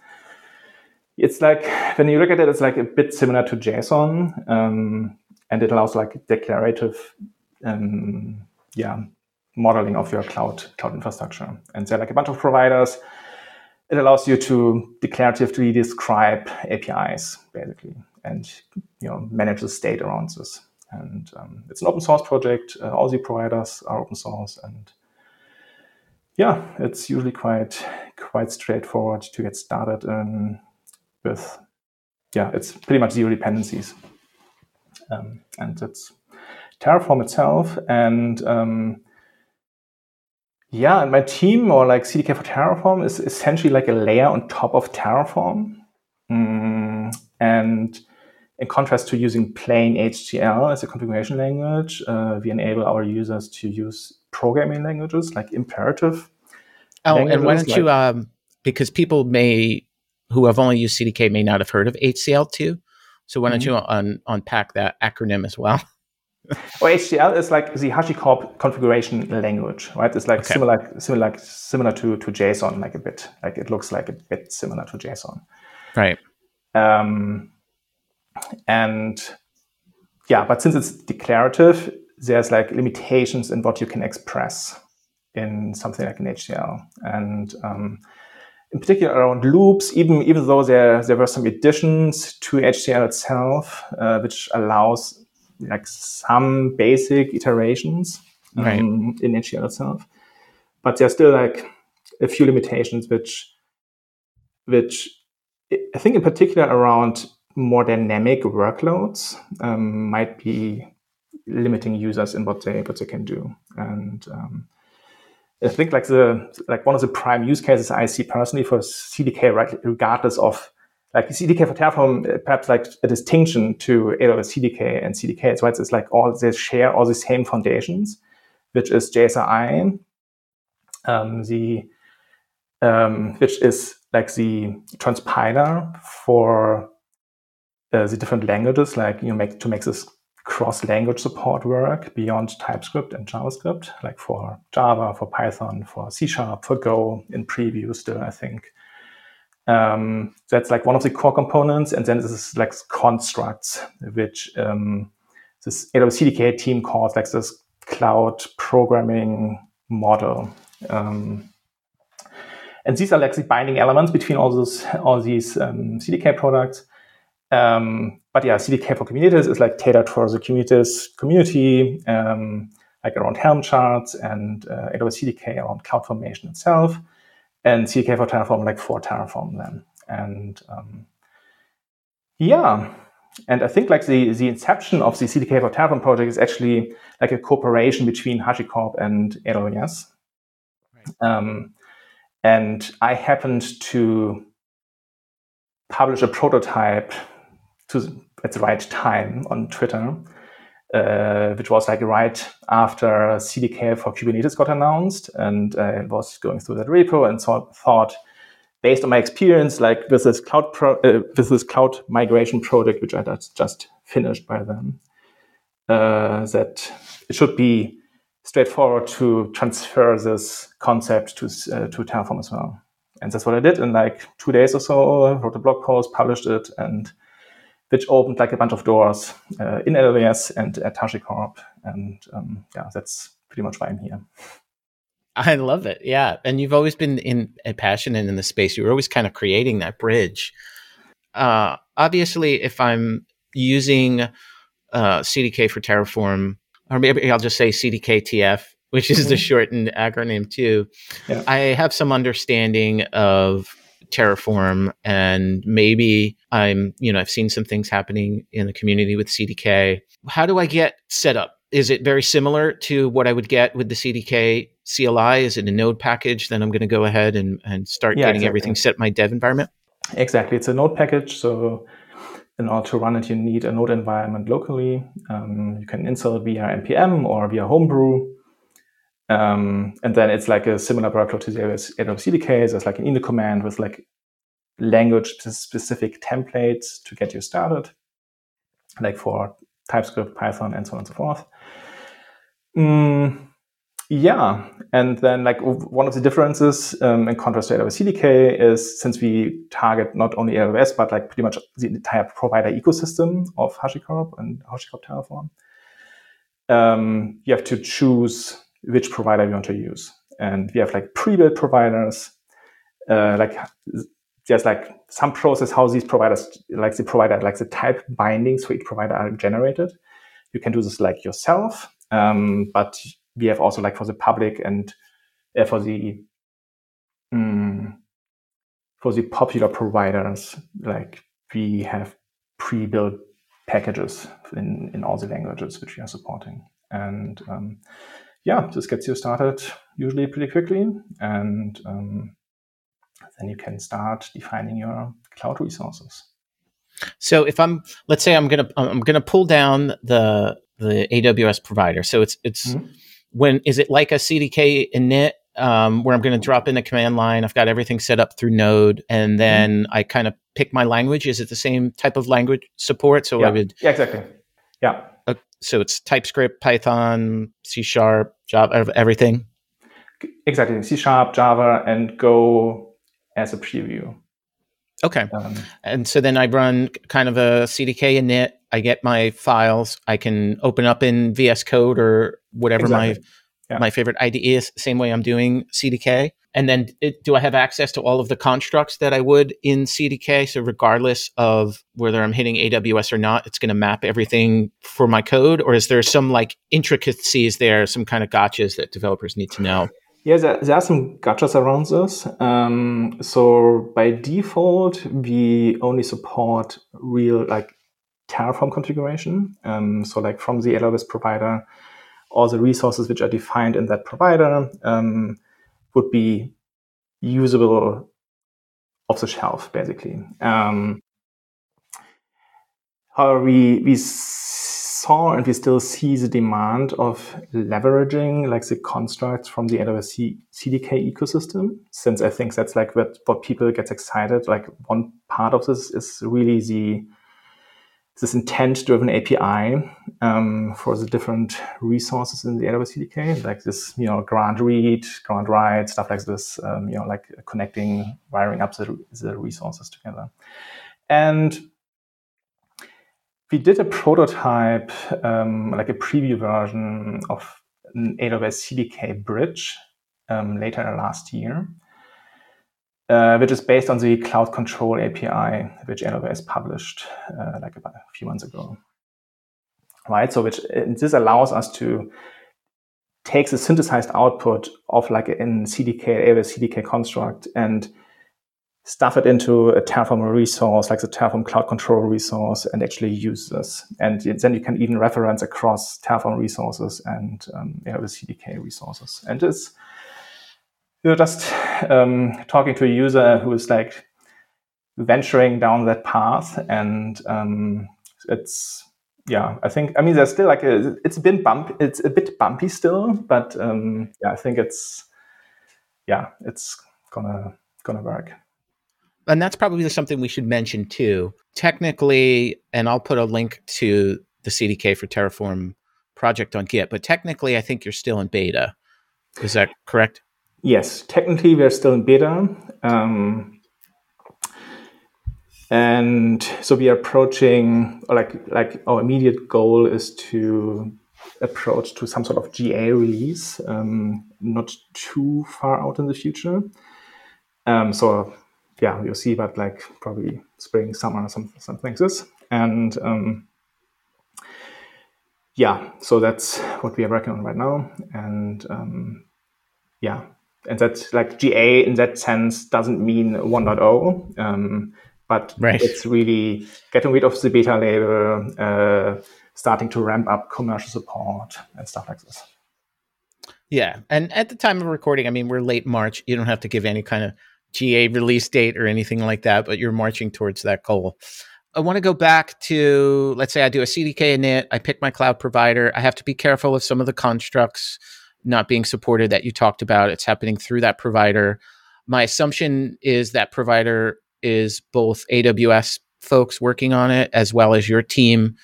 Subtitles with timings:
[1.19, 1.67] it's like
[1.99, 5.19] when you look at it, it's like a bit similar to JSON, um,
[5.51, 7.15] and it allows like declarative
[7.65, 8.41] um,
[8.75, 9.03] yeah,
[9.57, 11.59] modeling of your cloud cloud infrastructure.
[11.75, 12.99] And there are like a bunch of providers.
[13.91, 18.51] It allows you to declaratively describe APIs basically, and
[19.01, 20.61] you know manage the state around this.
[20.91, 22.77] And um, it's an open source project.
[22.81, 24.91] Uh, all the providers are open source, and
[26.37, 27.85] yeah, it's usually quite
[28.17, 30.59] quite straightforward to get started in,
[31.25, 31.59] with.
[32.35, 33.95] Yeah, it's pretty much zero dependencies,
[35.11, 36.13] um, and it's
[36.81, 37.79] Terraform itself.
[37.89, 39.01] And um,
[40.71, 44.49] yeah, and my team or like CDK for Terraform is essentially like a layer on
[44.49, 45.77] top of Terraform.
[46.31, 48.01] Mm, and
[48.59, 53.49] in contrast to using plain HCL as a configuration language, uh, we enable our users
[53.49, 56.29] to use programming languages like imperative.
[57.05, 58.29] Oh, and why don't like, you, um,
[58.65, 59.87] because people may,
[60.31, 62.79] who have only used CDK may not have heard of HCL too.
[63.27, 63.71] So why don't mm-hmm.
[63.71, 65.81] you un- unpack that acronym as well?
[66.81, 70.15] Or HCL is like the HashiCorp configuration language, right?
[70.17, 70.55] It's like okay.
[70.55, 73.29] similar, similar, similar to, to JSON, like a bit.
[73.43, 75.43] Like it looks like a bit similar to JSON,
[75.95, 76.17] right?
[76.75, 77.51] Um,
[78.67, 79.21] and
[80.29, 84.79] yeah, but since it's declarative, there's like limitations in what you can express
[85.35, 87.99] in something like an HCL, and um,
[88.73, 89.97] in particular around loops.
[89.97, 95.25] Even even though there there were some additions to HCL itself, uh, which allows
[95.61, 98.21] like some basic iterations
[98.57, 98.79] um, right.
[98.79, 100.07] in HCL itself,
[100.83, 101.65] but there's still like
[102.21, 103.55] a few limitations which
[104.67, 105.09] which
[105.95, 107.27] I think in particular around
[107.59, 110.87] more dynamic workloads um, might be
[111.49, 113.55] limiting users in what they what they can do.
[113.77, 114.69] And um,
[115.63, 118.79] I think like the like one of the prime use cases I see personally for
[118.79, 120.71] CDK, right, regardless of
[121.15, 125.75] like CDK for Terraform, uh, perhaps like a distinction to AWS CDK and CDKs, right?
[125.77, 128.19] It's like all they share all the same foundations,
[128.73, 129.99] which is JSII,
[131.07, 131.89] um, the
[132.83, 136.89] um, which is like the transpiler for
[137.93, 140.07] uh, the different languages, like you make to make this
[140.45, 146.65] cross-language support work beyond TypeScript and JavaScript, like for Java, for Python, for C Sharp,
[146.65, 148.73] for Go in preview still, I think.
[149.67, 151.93] Um, that's like one of the core components.
[151.93, 153.83] And then this is like constructs,
[154.15, 155.13] which um,
[155.65, 159.59] this AWS CDK team calls like this cloud programming
[159.91, 160.51] model.
[160.89, 161.51] Um,
[162.87, 166.87] and these are like the binding elements between all those all these um, CDK products.
[167.51, 172.71] Um, but yeah, CDK for Kubernetes is like tailored for the Kubernetes community, um,
[173.05, 176.97] like around Helm charts and uh, AWS CDK around CloudFormation itself,
[177.65, 179.85] and CDK for Terraform like for Terraform then.
[180.09, 181.07] And um,
[182.39, 182.93] yeah,
[183.47, 186.93] and I think like the, the inception of the CDK for Terraform project is actually
[187.21, 190.07] like a cooperation between HashiCorp and AWS.
[190.95, 191.15] Right.
[191.21, 191.75] Um,
[192.43, 194.45] and I happened to
[195.89, 197.13] publish a prototype
[197.89, 200.15] to at the right time on Twitter,
[200.95, 206.61] uh, which was like right after CDK for Kubernetes got announced, and I was going
[206.61, 208.15] through that repo and so thought,
[208.83, 213.03] based on my experience, like with this cloud pro, uh, with this cloud migration project,
[213.03, 213.23] which I
[213.55, 214.99] just finished by then,
[215.89, 216.91] uh, that
[217.29, 217.99] it should be
[218.45, 222.81] straightforward to transfer this concept to uh, to Terraform as well.
[223.21, 225.35] And that's what I did in like two days or so.
[225.35, 227.13] Wrote a blog post, published it, and
[227.91, 231.57] which opened like a bunch of doors uh, in AWS and at HashiCorp.
[231.85, 234.21] And um, yeah, that's pretty much why I'm here.
[235.37, 236.01] I love it.
[236.03, 236.37] Yeah.
[236.45, 238.77] And you've always been in a passionate in the space.
[238.77, 240.53] You were always kind of creating that bridge.
[241.35, 244.31] Uh, obviously, if I'm using uh,
[245.21, 246.57] CDK for Terraform,
[246.91, 249.29] or maybe I'll just say CDKTF, which is mm-hmm.
[249.29, 250.87] the shortened acronym too,
[251.29, 251.45] yeah.
[251.47, 253.69] I have some understanding of
[254.11, 259.29] Terraform and maybe I'm, you know, I've seen some things happening in the community with
[259.29, 260.01] CDK.
[260.29, 261.55] How do I get set up?
[261.71, 265.45] Is it very similar to what I would get with the CDK CLI?
[265.45, 266.49] Is it a node package?
[266.49, 268.49] Then I'm going to go ahead and, and start yeah, getting exactly.
[268.49, 269.71] everything set in my dev environment?
[270.15, 270.57] Exactly.
[270.57, 271.37] It's a node package.
[271.37, 271.87] So
[272.59, 275.05] in order to run it, you need a node environment locally.
[275.29, 278.35] Um, you can install via npm or via Homebrew.
[279.29, 282.71] Um, and then it's like a similar workload to the AWS CDK.
[282.71, 284.07] There's like an init command with like
[284.79, 287.91] language specific templates to get you started,
[289.01, 289.55] like for
[289.91, 291.45] TypeScript, Python, and so on and so forth.
[292.77, 293.49] Mm,
[294.11, 299.01] yeah, and then like one of the differences um, in contrast to AWS CDK is
[299.01, 303.77] since we target not only AWS but like pretty much the entire provider ecosystem of
[303.77, 305.51] HashiCorp and HashiCorp Terraform,
[306.69, 310.13] um, you have to choose which provider you want to use.
[310.41, 312.31] And we have like pre-built providers,
[313.11, 313.59] uh, like
[314.49, 318.73] there's like some process how these providers, like the provider, like the type bindings for
[318.73, 319.93] each provider are generated.
[320.55, 322.99] You can do this like yourself, um, but
[323.37, 324.93] we have also like for the public and
[325.59, 326.25] uh, for the
[327.31, 328.03] um,
[329.01, 331.23] for the popular providers, like
[331.55, 332.17] we have
[332.59, 333.15] pre-built
[333.69, 334.27] packages
[334.57, 336.67] in, in all the languages which we are supporting.
[336.91, 337.79] And um,
[338.45, 339.63] yeah, this gets you started
[339.97, 340.87] usually pretty quickly.
[341.21, 342.37] And um,
[343.39, 346.25] then you can start defining your cloud resources.
[347.19, 352.03] So if I'm, let's say I'm gonna I'm gonna pull down the the AWS provider.
[352.03, 352.87] So it's it's mm-hmm.
[353.31, 356.83] when is it like a CDK init um, where I'm going to drop in a
[356.83, 357.45] command line?
[357.45, 359.39] I've got everything set up through Node, and mm-hmm.
[359.39, 359.93] then mm-hmm.
[359.93, 361.27] I kind of pick my language.
[361.27, 363.27] Is it the same type of language support?
[363.27, 363.49] So yeah.
[363.49, 364.23] I would yeah exactly
[364.81, 365.05] yeah.
[365.27, 369.47] Uh, so it's TypeScript, Python, C Sharp, Java, everything.
[370.47, 372.88] Exactly, C Sharp, Java, and Go
[373.39, 374.15] as a preview.
[375.05, 375.29] Okay.
[375.33, 375.55] Um,
[375.85, 378.51] and so then I run kind of a CDK init.
[378.73, 379.99] I get my files.
[380.09, 383.09] I can open up in VS Code or whatever exactly.
[383.09, 383.17] my
[383.71, 383.79] yeah.
[383.79, 384.73] my favorite IDE is.
[384.77, 386.31] Same way I'm doing CDK.
[386.55, 389.55] And then it, do I have access to all of the constructs that I would
[389.63, 390.49] in CDK?
[390.49, 395.07] So regardless of whether I'm hitting AWS or not, it's going to map everything for
[395.07, 395.61] my code.
[395.61, 399.63] Or is there some like intricacies there, some kind of gotchas that developers need to
[399.63, 399.89] know?
[400.25, 402.27] Yeah, there, there, are some gotchas around this.
[402.41, 407.75] Um, so by default, we only support real like
[408.29, 409.57] Terraform configuration.
[409.65, 411.67] Um, so, like from the AWS provider,
[412.31, 415.39] all the resources which are defined in that provider um,
[415.95, 416.53] would be
[417.21, 418.11] usable
[419.09, 420.23] off the shelf, basically.
[420.41, 421.01] Um,
[423.19, 429.49] however, we, we saw and we still see the demand of leveraging like the constructs
[429.49, 434.47] from the AWS CDK ecosystem, since I think that's like what, what people get excited.
[434.47, 437.05] Like one part of this is really the
[438.21, 439.89] this intent-driven API
[440.23, 445.07] um, for the different resources in the AWS CDK, like this, you know, grant read,
[445.25, 449.89] grant write, stuff like this, um, you know, like connecting, wiring up the, the resources
[449.89, 450.29] together.
[451.09, 451.71] And
[453.51, 454.93] we did a prototype,
[455.25, 457.61] um, like a preview version of
[457.95, 459.75] an AWS CDK bridge
[460.29, 461.67] um, later last year
[463.09, 467.95] uh, which is based on the Cloud Control API, which AWS published uh, like about
[467.95, 468.77] a few months ago.
[470.09, 472.11] Right, so which this allows us to
[473.25, 477.93] take the synthesized output of like in CDK, AWS CDK construct and
[478.89, 483.51] stuff it into a Terraform resource, like the Terraform Cloud Control resource, and actually use
[483.51, 483.85] this.
[484.01, 489.23] And then you can even reference across Terraform resources and um, AWS CDK resources.
[489.29, 489.73] And it's
[491.05, 491.53] were just
[491.91, 494.07] um, talking to a user who is like
[494.97, 497.89] venturing down that path, and um,
[498.31, 498.85] it's
[499.29, 499.59] yeah.
[499.63, 502.69] I think I mean there's still like a it's been bump it's a bit bumpy
[502.69, 505.05] still, but um, yeah, I think it's
[506.07, 508.33] yeah it's gonna gonna work.
[509.29, 511.35] And that's probably something we should mention too.
[511.55, 515.75] Technically, and I'll put a link to the CDK for Terraform
[516.15, 518.75] project on Git, but technically, I think you're still in beta.
[519.43, 520.23] Is that correct?
[520.63, 522.49] Yes, technically we're still in beta.
[522.83, 523.61] Um,
[525.71, 530.91] and so we are approaching like like our immediate goal is to
[531.43, 536.63] approach to some sort of GA release, um, not too far out in the future.
[537.67, 538.33] Um, so
[538.81, 542.25] yeah, you'll see that like probably spring, summer, some something like this.
[542.51, 543.49] And um,
[545.55, 547.91] yeah, so that's what we are working on right now.
[548.15, 549.25] And um,
[550.01, 550.23] yeah,
[550.69, 554.95] and that like GA in that sense doesn't mean 1.0, um,
[555.29, 555.83] but right.
[555.83, 559.21] it's really getting rid of the beta label, uh,
[559.55, 562.43] starting to ramp up commercial support and stuff like this.
[563.71, 566.23] Yeah, and at the time of recording, I mean, we're late March.
[566.27, 567.33] You don't have to give any kind of
[567.73, 571.17] GA release date or anything like that, but you're marching towards that goal.
[571.75, 575.01] I want to go back to, let's say I do a CDK init, I pick
[575.01, 575.93] my cloud provider.
[575.95, 577.99] I have to be careful of some of the constructs
[578.45, 580.11] not being supported that you talked about.
[580.11, 581.61] It's happening through that provider.
[582.07, 587.89] My assumption is that provider is both AWS folks working on it as well as
[587.89, 588.57] your team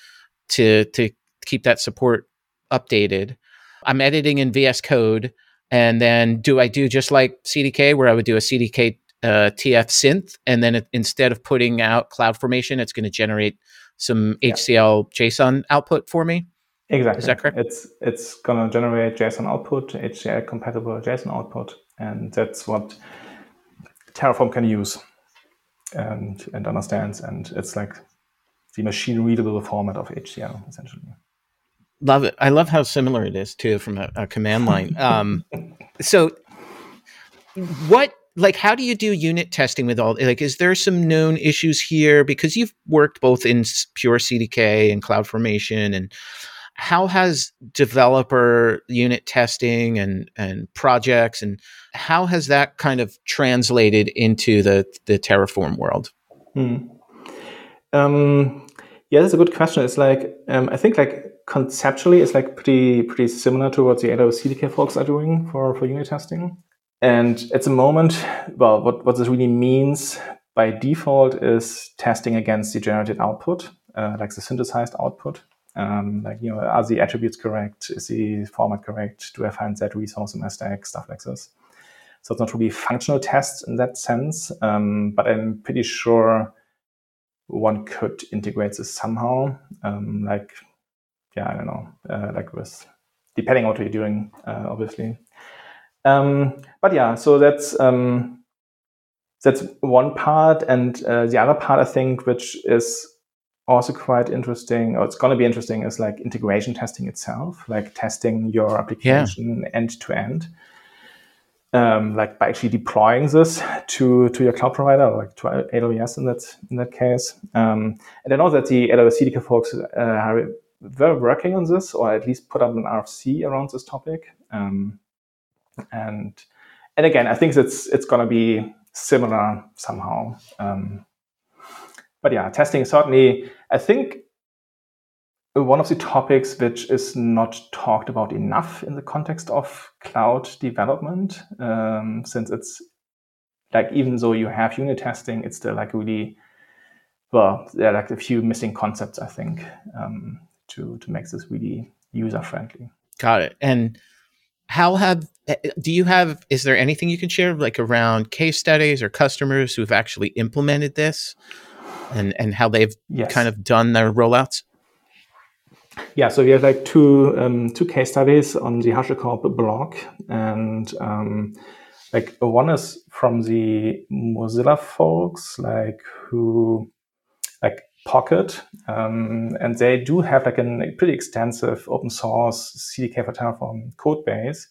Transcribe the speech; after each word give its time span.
to 0.49 0.85
to 0.85 1.09
keep 1.45 1.63
that 1.63 1.79
support 1.79 2.27
updated. 2.71 3.37
I'm 3.85 4.01
editing 4.01 4.39
in 4.39 4.51
VS 4.51 4.81
Code, 4.81 5.31
and 5.71 6.01
then 6.01 6.41
do 6.41 6.59
I 6.59 6.67
do 6.67 6.87
just 6.87 7.11
like 7.11 7.43
CDK, 7.43 7.95
where 7.95 8.07
I 8.07 8.13
would 8.13 8.25
do 8.25 8.35
a 8.35 8.39
CDK 8.39 8.97
uh, 9.23 9.51
TF 9.51 9.87
synth, 9.87 10.37
and 10.45 10.63
then 10.63 10.75
it, 10.75 10.87
instead 10.93 11.31
of 11.31 11.43
putting 11.43 11.81
out 11.81 12.09
CloudFormation, 12.11 12.79
it's 12.79 12.93
going 12.93 13.05
to 13.05 13.09
generate 13.09 13.57
some 13.97 14.37
yeah. 14.41 14.53
HCL 14.53 15.11
JSON 15.13 15.63
output 15.69 16.09
for 16.09 16.25
me. 16.25 16.47
Exactly. 16.89 17.19
Is 17.19 17.25
that 17.25 17.39
correct? 17.39 17.57
It's 17.57 17.87
it's 18.01 18.35
gonna 18.41 18.69
generate 18.69 19.17
JSON 19.17 19.47
output, 19.47 19.93
HCL 19.93 20.47
compatible 20.47 21.01
JSON 21.01 21.33
output, 21.33 21.75
and 21.97 22.31
that's 22.31 22.67
what 22.67 22.95
Terraform 24.13 24.51
can 24.51 24.65
use 24.65 24.99
and 25.93 26.45
and 26.53 26.67
understands. 26.67 27.21
And 27.21 27.51
it's 27.55 27.75
like 27.75 27.95
the 28.75 28.83
machine 28.83 29.21
readable 29.21 29.61
format 29.61 29.97
of 29.97 30.09
HCL 30.09 30.69
essentially. 30.69 31.01
Love 32.01 32.23
it. 32.23 32.35
I 32.39 32.49
love 32.49 32.69
how 32.69 32.83
similar 32.83 33.25
it 33.25 33.35
is 33.35 33.55
too 33.55 33.79
from 33.79 33.97
a, 33.97 34.11
a 34.15 34.27
command 34.27 34.65
line. 34.65 34.95
Um, 34.97 35.45
so, 36.01 36.31
what 37.87 38.13
like 38.35 38.55
how 38.55 38.75
do 38.75 38.83
you 38.83 38.95
do 38.95 39.11
unit 39.11 39.51
testing 39.51 39.85
with 39.85 39.99
all 39.99 40.17
like 40.19 40.41
is 40.41 40.57
there 40.57 40.75
some 40.75 41.07
known 41.07 41.37
issues 41.37 41.79
here 41.79 42.23
because 42.23 42.57
you've 42.57 42.73
worked 42.87 43.21
both 43.21 43.45
in 43.45 43.63
pure 43.93 44.17
CDK 44.17 44.91
and 44.91 45.01
CloudFormation 45.01 45.95
and 45.95 46.11
how 46.75 47.07
has 47.07 47.53
developer 47.71 48.81
unit 48.89 49.25
testing 49.25 49.97
and 49.97 50.29
and 50.35 50.71
projects 50.73 51.41
and 51.41 51.59
how 51.93 52.25
has 52.25 52.47
that 52.47 52.77
kind 52.77 52.99
of 52.99 53.17
translated 53.25 54.09
into 54.09 54.61
the 54.61 54.85
the 55.05 55.17
Terraform 55.17 55.77
world? 55.77 56.11
Hmm. 56.53 56.77
Um, 57.93 58.67
yeah, 59.09 59.21
that's 59.21 59.33
a 59.33 59.37
good 59.37 59.55
question. 59.55 59.85
It's 59.85 59.97
like 59.97 60.35
um, 60.49 60.67
I 60.69 60.75
think 60.75 60.97
like 60.97 61.25
conceptually, 61.45 62.21
it's 62.21 62.33
like 62.33 62.55
pretty 62.55 63.03
pretty 63.03 63.27
similar 63.27 63.69
to 63.71 63.83
what 63.83 64.01
the 64.01 64.09
AWS 64.09 64.43
CDK 64.43 64.71
folks 64.71 64.97
are 64.97 65.03
doing 65.03 65.47
for 65.51 65.75
for 65.75 65.85
unit 65.85 66.07
testing. 66.07 66.57
And 67.01 67.43
at 67.53 67.63
the 67.63 67.69
moment, 67.69 68.25
well, 68.55 68.81
what 68.81 69.05
what 69.05 69.17
this 69.17 69.27
really 69.27 69.47
means 69.47 70.19
by 70.55 70.71
default 70.71 71.43
is 71.43 71.91
testing 71.97 72.35
against 72.35 72.73
the 72.73 72.79
generated 72.79 73.19
output, 73.19 73.69
uh, 73.95 74.17
like 74.19 74.33
the 74.33 74.41
synthesized 74.41 74.95
output. 74.99 75.41
Um, 75.75 76.23
like, 76.23 76.37
you 76.41 76.49
know, 76.49 76.61
are 76.61 76.85
the 76.87 77.01
attributes 77.01 77.35
correct? 77.35 77.89
Is 77.89 78.07
the 78.07 78.45
format 78.45 78.83
correct? 78.83 79.35
Do 79.35 79.45
I 79.45 79.49
find 79.49 79.75
that 79.77 79.93
resource 79.93 80.33
in 80.33 80.39
my 80.39 80.47
stack? 80.47 80.85
Stuff 80.85 81.09
like 81.09 81.21
this. 81.21 81.49
So 82.21 82.33
it's 82.33 82.39
not 82.39 82.53
really 82.53 82.69
functional 82.69 83.19
tests 83.19 83.67
in 83.67 83.75
that 83.75 83.97
sense, 83.97 84.51
um, 84.61 85.11
but 85.11 85.27
I'm 85.27 85.59
pretty 85.63 85.83
sure 85.83 86.53
one 87.47 87.85
could 87.85 88.23
integrate 88.31 88.77
this 88.77 88.91
somehow. 88.91 89.55
Um, 89.83 90.23
like, 90.23 90.53
yeah, 91.35 91.49
I 91.49 91.53
don't 91.55 91.65
know, 91.67 91.87
uh, 92.09 92.31
like 92.35 92.53
with 92.53 92.85
depending 93.35 93.65
on 93.65 93.71
what 93.71 93.79
you're 93.79 93.89
doing, 93.89 94.31
uh, 94.47 94.65
obviously. 94.69 95.17
Um, 96.05 96.61
but 96.81 96.93
yeah, 96.93 97.15
so 97.15 97.39
that's 97.39 97.79
um, 97.79 98.43
that's 99.43 99.63
one 99.81 100.13
part, 100.15 100.63
and 100.63 101.03
uh, 101.05 101.25
the 101.27 101.37
other 101.37 101.53
part 101.55 101.79
I 101.79 101.85
think, 101.85 102.25
which 102.25 102.57
is 102.65 103.07
also 103.67 103.93
quite 103.93 104.29
interesting, 104.29 104.95
or 104.95 105.05
it's 105.05 105.15
going 105.15 105.31
to 105.31 105.37
be 105.37 105.45
interesting, 105.45 105.83
is 105.83 105.99
like 105.99 106.19
integration 106.21 106.73
testing 106.73 107.07
itself, 107.07 107.67
like 107.67 107.93
testing 107.95 108.49
your 108.49 108.77
application 108.79 109.65
end 109.73 109.99
to 110.01 110.13
end. 110.13 110.47
um, 111.73 112.15
like 112.15 112.39
by 112.39 112.47
actually 112.49 112.69
deploying 112.69 113.27
this 113.27 113.61
to 113.87 114.29
to 114.29 114.43
your 114.43 114.53
cloud 114.53 114.73
provider, 114.73 115.11
like 115.15 115.35
to 115.35 115.67
AWS 115.73 116.17
in 116.17 116.25
that 116.25 116.55
in 116.71 116.77
that 116.77 116.91
case. 116.91 117.33
Um, 117.53 117.97
and 118.23 118.33
I 118.33 118.37
know 118.37 118.49
that 118.49 118.67
the 118.67 118.89
AWS 118.89 119.21
CDK 119.21 119.43
folks 119.43 119.73
uh, 119.73 119.99
are 119.99 120.47
were 120.97 121.17
working 121.17 121.55
on 121.55 121.65
this, 121.65 121.93
or 121.93 122.13
at 122.13 122.27
least 122.27 122.49
put 122.49 122.61
up 122.61 122.71
an 122.71 122.83
RFC 122.83 123.43
around 123.45 123.69
this 123.71 123.83
topic. 123.83 124.27
Um, 124.51 124.99
and 125.91 126.33
and 126.97 127.05
again, 127.05 127.27
I 127.27 127.35
think 127.35 127.55
it's 127.55 127.87
it's 127.87 128.05
going 128.05 128.21
to 128.21 128.27
be 128.27 128.73
similar 128.93 129.63
somehow. 129.75 130.37
Um, 130.59 131.05
but 132.21 132.31
yeah, 132.31 132.49
testing 132.49 132.85
certainly. 132.85 133.51
I 133.71 133.77
think 133.77 134.17
one 135.53 135.79
of 135.79 135.87
the 135.87 135.95
topics 135.95 136.57
which 136.59 136.89
is 136.89 137.15
not 137.15 137.59
talked 137.71 138.09
about 138.09 138.33
enough 138.33 138.83
in 138.83 138.95
the 138.95 139.01
context 139.01 139.49
of 139.49 139.91
cloud 140.01 140.49
development, 140.59 141.39
um, 141.59 142.23
since 142.25 142.49
it's 142.49 142.81
like 143.73 143.89
even 143.93 144.17
though 144.17 144.33
you 144.33 144.47
have 144.47 144.77
unit 144.77 144.97
testing, 144.97 145.43
it's 145.43 145.57
still 145.57 145.75
like 145.75 145.93
really 145.93 146.37
well, 147.31 147.69
there 147.73 147.89
are 147.89 147.93
like 147.93 148.11
a 148.11 148.15
few 148.15 148.41
missing 148.41 148.73
concepts, 148.73 149.19
I 149.19 149.27
think, 149.27 149.61
um, 149.99 150.39
to 150.69 150.97
to 150.97 151.11
make 151.11 151.29
this 151.29 151.45
really 151.49 151.91
user 152.11 152.41
friendly. 152.41 152.89
Got 153.19 153.41
it. 153.41 153.55
And 153.61 153.99
how 154.67 154.95
have 154.95 155.27
do 155.79 155.91
you 155.91 156.05
have 156.05 156.43
is 156.49 156.63
there 156.63 156.77
anything 156.77 157.09
you 157.09 157.17
can 157.17 157.29
share 157.29 157.53
like 157.53 157.79
around 157.79 158.31
case 158.31 158.57
studies 158.57 159.03
or 159.03 159.09
customers 159.09 159.75
who've 159.75 159.91
actually 159.91 160.29
implemented 160.29 160.95
this 160.95 161.35
and 162.11 162.33
and 162.39 162.53
how 162.53 162.69
they've 162.69 162.95
yes. 163.09 163.31
kind 163.31 163.47
of 163.47 163.63
done 163.63 163.93
their 163.93 164.11
rollouts? 164.11 164.63
Yeah, 166.15 166.27
so 166.27 166.43
we 166.43 166.51
have 166.51 166.63
like 166.63 166.83
two 166.85 167.37
um, 167.39 167.69
two 167.69 167.85
case 167.85 168.11
studies 168.11 168.55
on 168.55 168.79
the 168.79 168.89
HashiCorp 168.89 169.55
blog, 169.55 169.95
and 170.29 170.91
um, 170.99 171.53
like 172.11 172.35
one 172.39 172.69
is 172.69 173.03
from 173.09 173.43
the 173.43 174.05
Mozilla 174.11 174.77
folks, 174.77 175.57
like 175.59 176.01
who 176.27 176.91
Pocket, 178.05 178.61
um, 178.87 179.57
and 179.59 179.77
they 179.77 179.99
do 179.99 180.21
have 180.21 180.45
like 180.45 180.59
a 180.59 180.91
pretty 180.97 181.13
extensive 181.13 181.87
open 181.89 182.09
source 182.09 182.91
CDK 182.95 183.25
for 183.25 183.33
Terraform 183.33 183.97
code 183.97 184.23
base, 184.25 184.67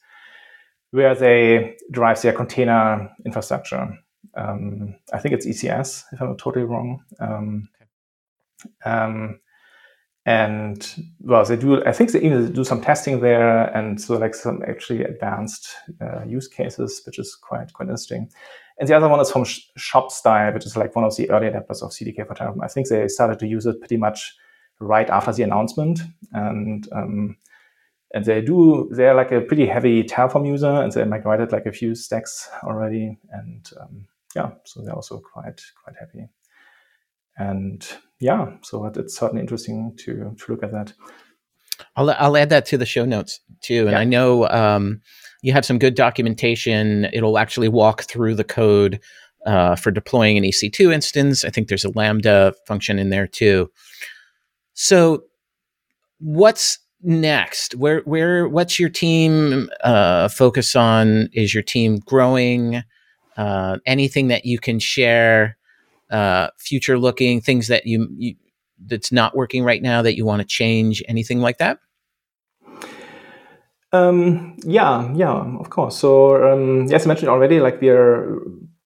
where 0.92 1.14
they 1.14 1.76
drive 1.90 2.22
their 2.22 2.32
container 2.32 3.10
infrastructure. 3.26 3.98
Um, 4.36 4.94
I 5.12 5.18
think 5.18 5.34
it's 5.34 5.46
ECS, 5.46 6.04
if 6.12 6.20
I'm 6.22 6.28
not 6.28 6.38
totally 6.38 6.64
wrong. 6.64 7.02
Um, 7.18 7.68
um 8.84 9.40
and 10.26 11.04
well, 11.20 11.44
they 11.44 11.56
do. 11.56 11.84
I 11.84 11.92
think 11.92 12.12
they 12.12 12.22
even 12.22 12.52
do 12.52 12.64
some 12.64 12.80
testing 12.80 13.20
there, 13.20 13.64
and 13.76 14.00
so 14.00 14.16
like 14.16 14.34
some 14.34 14.62
actually 14.66 15.02
advanced 15.02 15.74
uh, 16.00 16.24
use 16.24 16.48
cases, 16.48 17.02
which 17.04 17.18
is 17.18 17.34
quite 17.34 17.72
quite 17.74 17.88
interesting. 17.88 18.30
And 18.78 18.88
the 18.88 18.96
other 18.96 19.08
one 19.08 19.20
is 19.20 19.30
from 19.30 19.44
ShopStyle, 19.44 20.52
which 20.52 20.66
is 20.66 20.76
like 20.76 20.96
one 20.96 21.04
of 21.04 21.16
the 21.16 21.30
early 21.30 21.46
adapters 21.46 21.82
of 21.82 21.90
CDK 21.90 22.26
for 22.26 22.34
Terraform. 22.34 22.64
I 22.64 22.68
think 22.68 22.88
they 22.88 23.06
started 23.08 23.38
to 23.38 23.46
use 23.46 23.66
it 23.66 23.78
pretty 23.78 23.96
much 23.96 24.34
right 24.80 25.08
after 25.08 25.32
the 25.32 25.44
announcement, 25.44 26.00
and 26.32 26.88
um, 26.92 27.36
and 28.12 28.24
they 28.24 28.40
do. 28.40 28.88
They're 28.90 29.14
like 29.14 29.32
a 29.32 29.40
pretty 29.40 29.66
heavy 29.66 30.02
Terraform 30.02 30.46
user, 30.46 30.70
and 30.70 30.90
they 30.90 31.04
migrated 31.04 31.52
like 31.52 31.66
a 31.66 31.72
few 31.72 31.94
stacks 31.94 32.48
already, 32.64 33.16
and 33.30 33.70
um, 33.80 34.06
yeah, 34.34 34.50
so 34.64 34.82
they're 34.82 34.94
also 34.94 35.20
quite 35.20 35.60
quite 35.82 35.96
happy. 35.98 36.28
And 37.36 37.86
yeah, 38.20 38.56
so 38.62 38.86
it's 38.86 39.16
certainly 39.16 39.42
interesting 39.42 39.96
to 39.98 40.34
to 40.36 40.52
look 40.52 40.64
at 40.64 40.72
that. 40.72 40.92
I'll 41.96 42.10
I'll 42.10 42.36
add 42.36 42.50
that 42.50 42.66
to 42.66 42.78
the 42.78 42.86
show 42.86 43.04
notes 43.04 43.40
too. 43.60 43.82
And 43.82 43.92
yeah. 43.92 43.98
I 43.98 44.04
know 44.04 44.48
um, 44.48 45.02
you 45.44 45.52
have 45.52 45.66
some 45.66 45.78
good 45.78 45.94
documentation. 45.94 47.04
It'll 47.12 47.36
actually 47.36 47.68
walk 47.68 48.04
through 48.04 48.34
the 48.34 48.44
code 48.44 48.98
uh, 49.44 49.76
for 49.76 49.90
deploying 49.90 50.38
an 50.38 50.42
EC2 50.42 50.90
instance. 50.90 51.44
I 51.44 51.50
think 51.50 51.68
there's 51.68 51.84
a 51.84 51.90
Lambda 51.90 52.54
function 52.66 52.98
in 52.98 53.10
there 53.10 53.26
too. 53.26 53.70
So, 54.72 55.24
what's 56.18 56.78
next? 57.02 57.74
Where 57.74 58.00
where 58.06 58.48
what's 58.48 58.80
your 58.80 58.88
team 58.88 59.68
uh, 59.82 60.28
focus 60.28 60.74
on? 60.74 61.28
Is 61.34 61.52
your 61.52 61.62
team 61.62 61.98
growing? 61.98 62.82
Uh, 63.36 63.76
anything 63.84 64.28
that 64.28 64.46
you 64.46 64.58
can 64.58 64.78
share 64.78 65.58
uh, 66.10 66.48
future 66.58 66.98
looking 66.98 67.42
things 67.42 67.68
that 67.68 67.84
you, 67.84 68.08
you 68.16 68.34
that's 68.86 69.12
not 69.12 69.36
working 69.36 69.62
right 69.62 69.82
now 69.82 70.00
that 70.00 70.16
you 70.16 70.24
want 70.24 70.40
to 70.40 70.46
change 70.46 71.02
anything 71.06 71.40
like 71.40 71.58
that 71.58 71.78
um, 73.94 74.56
yeah 74.64 75.12
yeah 75.14 75.58
of 75.60 75.70
course. 75.70 75.96
So 75.96 76.52
um, 76.52 76.86
yes 76.88 77.04
i 77.04 77.08
mentioned 77.08 77.28
already 77.28 77.60
like 77.60 77.80
we 77.80 77.88
are 77.88 78.40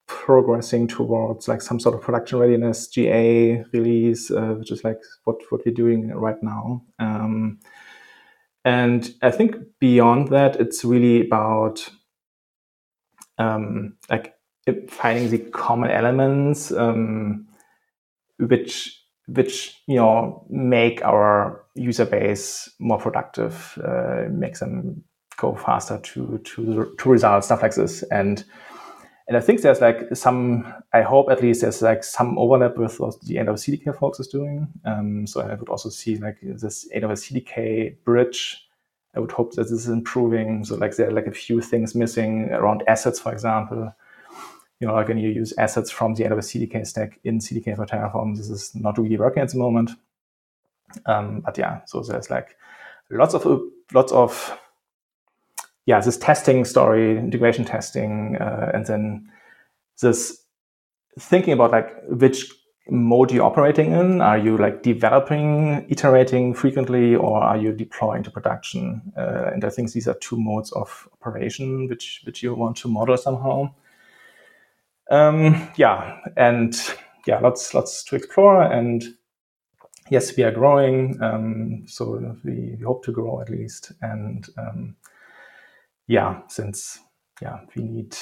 progressing 0.06 0.86
towards 0.88 1.48
like 1.48 1.62
some 1.62 1.78
sort 1.80 1.94
of 1.94 2.00
production 2.00 2.38
readiness 2.38 2.88
ga 2.94 3.62
release 3.72 4.30
uh, 4.30 4.54
which 4.58 4.70
is 4.72 4.84
like 4.84 4.98
what 5.24 5.36
what 5.50 5.60
we're 5.64 5.74
doing 5.74 6.08
right 6.14 6.42
now. 6.42 6.82
Um, 6.98 7.60
and 8.64 9.14
i 9.22 9.30
think 9.30 9.54
beyond 9.78 10.28
that 10.28 10.56
it's 10.56 10.84
really 10.84 11.24
about 11.26 11.88
um, 13.38 13.96
like 14.10 14.34
finding 14.88 15.30
the 15.30 15.38
common 15.38 15.90
elements 15.90 16.72
um, 16.72 17.46
which 18.38 19.00
which 19.28 19.80
you 19.86 19.96
know 19.96 20.44
make 20.50 21.04
our 21.04 21.64
user 21.78 22.04
base 22.04 22.70
more 22.78 22.98
productive, 22.98 23.78
uh, 23.84 24.24
makes 24.30 24.60
them 24.60 25.04
go 25.36 25.54
faster 25.54 25.98
to 25.98 26.38
to 26.38 26.94
to 26.98 27.08
results, 27.08 27.46
stuff 27.46 27.62
like 27.62 27.74
this, 27.74 28.02
and 28.04 28.44
and 29.28 29.36
I 29.36 29.40
think 29.40 29.60
there's 29.60 29.82
like 29.82 30.16
some, 30.16 30.72
I 30.94 31.02
hope 31.02 31.30
at 31.30 31.42
least 31.42 31.60
there's 31.60 31.82
like 31.82 32.02
some 32.02 32.38
overlap 32.38 32.78
with 32.78 32.98
what 32.98 33.20
the 33.22 33.36
AWS 33.36 33.82
CDK 33.82 33.94
folks 33.94 34.18
is 34.18 34.26
doing. 34.26 34.68
Um, 34.86 35.26
so 35.26 35.42
I 35.42 35.54
would 35.54 35.68
also 35.68 35.90
see 35.90 36.16
like 36.16 36.38
this 36.40 36.88
AWS 36.96 37.30
CDK 37.30 38.02
bridge. 38.04 38.66
I 39.14 39.20
would 39.20 39.32
hope 39.32 39.52
that 39.54 39.64
this 39.64 39.72
is 39.72 39.88
improving. 39.88 40.64
So 40.64 40.76
like 40.76 40.96
there 40.96 41.08
are 41.08 41.12
like 41.12 41.26
a 41.26 41.32
few 41.32 41.60
things 41.60 41.94
missing 41.94 42.48
around 42.52 42.84
assets, 42.88 43.20
for 43.20 43.30
example 43.30 43.92
you 44.80 44.86
know, 44.86 44.94
like 44.94 45.08
when 45.08 45.18
you 45.18 45.30
use 45.30 45.52
assets 45.58 45.90
from 45.90 46.14
the 46.14 46.24
AWS 46.24 46.68
CDK 46.70 46.86
stack 46.86 47.18
in 47.24 47.38
CDK 47.38 47.76
for 47.76 47.86
Terraform, 47.86 48.36
this 48.36 48.48
is 48.48 48.74
not 48.74 48.98
really 48.98 49.16
working 49.16 49.42
at 49.42 49.50
the 49.50 49.58
moment. 49.58 49.90
Um, 51.06 51.40
but 51.40 51.58
yeah, 51.58 51.80
so 51.86 52.02
there's 52.02 52.30
like 52.30 52.56
lots 53.10 53.34
of 53.34 53.62
lots 53.92 54.12
of 54.12 54.58
yeah, 55.86 56.00
this 56.00 56.18
testing 56.18 56.66
story, 56.66 57.16
integration 57.16 57.64
testing, 57.64 58.36
uh, 58.36 58.70
and 58.74 58.84
then 58.84 59.30
this 60.02 60.44
thinking 61.18 61.54
about 61.54 61.70
like 61.70 61.90
which 62.08 62.52
mode 62.90 63.32
you're 63.32 63.44
operating 63.44 63.92
in. 63.92 64.20
Are 64.20 64.36
you 64.36 64.58
like 64.58 64.82
developing, 64.82 65.86
iterating 65.88 66.52
frequently, 66.52 67.14
or 67.14 67.42
are 67.42 67.56
you 67.56 67.72
deploying 67.72 68.22
to 68.24 68.30
production? 68.30 69.00
Uh, 69.16 69.50
and 69.52 69.64
I 69.64 69.70
think 69.70 69.92
these 69.92 70.06
are 70.06 70.14
two 70.14 70.38
modes 70.38 70.72
of 70.72 71.08
operation 71.22 71.88
which 71.88 72.20
which 72.24 72.42
you 72.42 72.54
want 72.54 72.76
to 72.78 72.88
model 72.88 73.16
somehow. 73.16 73.70
Um, 75.10 75.70
yeah, 75.76 76.18
and 76.36 76.76
yeah, 77.26 77.38
lots 77.38 77.72
lots 77.72 78.04
to 78.04 78.16
explore. 78.16 78.62
And 78.62 79.04
yes, 80.10 80.36
we 80.36 80.42
are 80.42 80.50
growing, 80.50 81.20
um, 81.22 81.84
so 81.86 82.36
we, 82.44 82.76
we, 82.76 82.84
hope 82.84 83.04
to 83.04 83.12
grow 83.12 83.40
at 83.40 83.50
least. 83.50 83.92
And 84.02 84.46
um, 84.56 84.96
yeah, 86.06 86.40
since 86.48 86.98
yeah, 87.40 87.60
we 87.74 87.82
need 87.82 88.16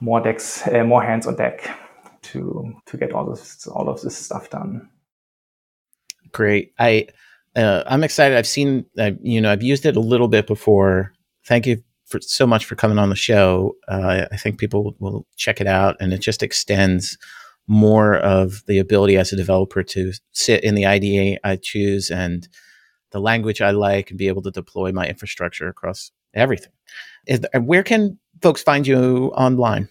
more 0.00 0.20
decks, 0.20 0.66
uh, 0.68 0.84
more 0.84 1.02
hands 1.02 1.26
on 1.26 1.36
deck 1.36 1.68
to 2.22 2.74
to 2.86 2.96
get 2.96 3.12
all 3.12 3.28
this 3.28 3.66
all 3.66 3.88
of 3.88 4.00
this 4.02 4.16
stuff 4.16 4.50
done. 4.50 4.88
Great, 6.32 6.72
I. 6.78 7.08
Uh, 7.56 7.84
I'm 7.86 8.02
excited. 8.02 8.36
I've 8.36 8.48
seen, 8.48 8.84
uh, 8.98 9.12
you 9.22 9.40
know, 9.40 9.52
I've 9.52 9.62
used 9.62 9.86
it 9.86 9.94
a 9.94 10.00
little 10.00 10.26
bit 10.26 10.48
before. 10.48 11.12
Thank 11.44 11.68
you 11.68 11.84
for 12.04 12.20
so 12.20 12.48
much 12.48 12.64
for 12.64 12.74
coming 12.74 12.98
on 12.98 13.10
the 13.10 13.14
show. 13.14 13.76
Uh, 13.86 14.26
I 14.32 14.36
think 14.36 14.58
people 14.58 14.96
will 14.98 15.24
check 15.36 15.60
it 15.60 15.68
out, 15.68 15.96
and 16.00 16.12
it 16.12 16.18
just 16.18 16.42
extends 16.42 17.16
more 17.66 18.16
of 18.16 18.62
the 18.66 18.78
ability 18.78 19.16
as 19.16 19.32
a 19.32 19.36
developer 19.36 19.82
to 19.82 20.12
sit 20.32 20.62
in 20.64 20.74
the 20.74 20.86
IDE 20.86 21.38
I 21.44 21.56
choose 21.56 22.10
and 22.10 22.46
the 23.10 23.20
language 23.20 23.60
I 23.60 23.70
like 23.70 24.10
and 24.10 24.18
be 24.18 24.28
able 24.28 24.42
to 24.42 24.50
deploy 24.50 24.92
my 24.92 25.06
infrastructure 25.06 25.68
across 25.68 26.10
everything. 26.34 26.72
Where 27.54 27.82
can 27.82 28.18
folks 28.42 28.62
find 28.62 28.86
you 28.86 29.32
online? 29.36 29.88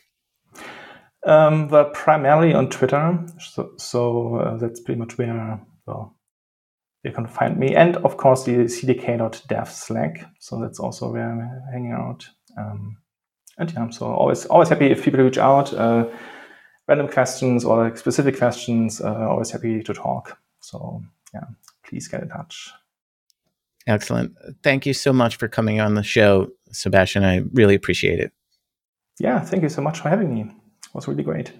Um, 1.26 1.70
but 1.70 1.94
primarily 1.94 2.54
on 2.54 2.70
Twitter. 2.70 3.26
So, 3.40 3.72
so 3.78 4.36
uh, 4.36 4.58
that's 4.58 4.82
pretty 4.82 5.00
much 5.00 5.18
where 5.18 5.60
well 5.88 6.16
you 7.04 7.12
can 7.12 7.28
find 7.28 7.58
me. 7.58 7.76
And 7.76 7.98
of 7.98 8.18
course, 8.18 8.44
the 8.44 8.52
cdk.dev 8.52 9.70
Slack. 9.70 10.26
So 10.40 10.60
that's 10.60 10.80
also 10.80 11.12
where 11.12 11.30
I'm 11.30 11.62
hanging 11.72 11.92
out. 11.92 12.28
Um, 12.58 12.98
and 13.58 13.72
yeah, 13.72 13.82
I'm 13.82 13.92
so 13.92 14.08
always 14.08 14.46
always 14.48 14.70
happy 14.70 14.88
if 14.88 15.04
people 15.04 15.22
reach 15.22 15.38
out, 15.38 15.74
uh, 15.74 16.08
random 16.88 17.08
questions 17.08 17.65
or 17.65 17.84
like 17.84 17.98
specific 17.98 18.38
questions. 18.38 19.02
Uh, 19.02 19.28
always 19.30 19.52
happy 19.52 19.82
to 19.84 19.93
talk. 19.93 20.38
So 20.60 21.02
yeah, 21.34 21.46
please 21.86 22.08
get 22.08 22.22
in 22.22 22.30
touch. 22.30 22.72
Excellent. 23.86 24.34
Thank 24.63 24.86
you 24.86 24.93
so 24.93 25.12
much 25.12 25.36
for 25.36 25.48
coming 25.48 25.82
on 25.82 25.96
the 25.96 26.04
show. 26.04 26.50
Sebastian. 26.72 27.24
I 27.24 27.43
really 27.54 27.76
appreciate 27.76 28.19
it. 28.19 28.32
Yeah, 29.19 29.39
thank 29.39 29.63
you 29.63 29.69
so 29.69 29.82
much 29.82 30.00
for 30.00 30.10
having 30.10 30.34
me. 30.34 30.41
It 30.41 30.96
was 30.96 31.08
really 31.08 31.24
great. 31.24 31.52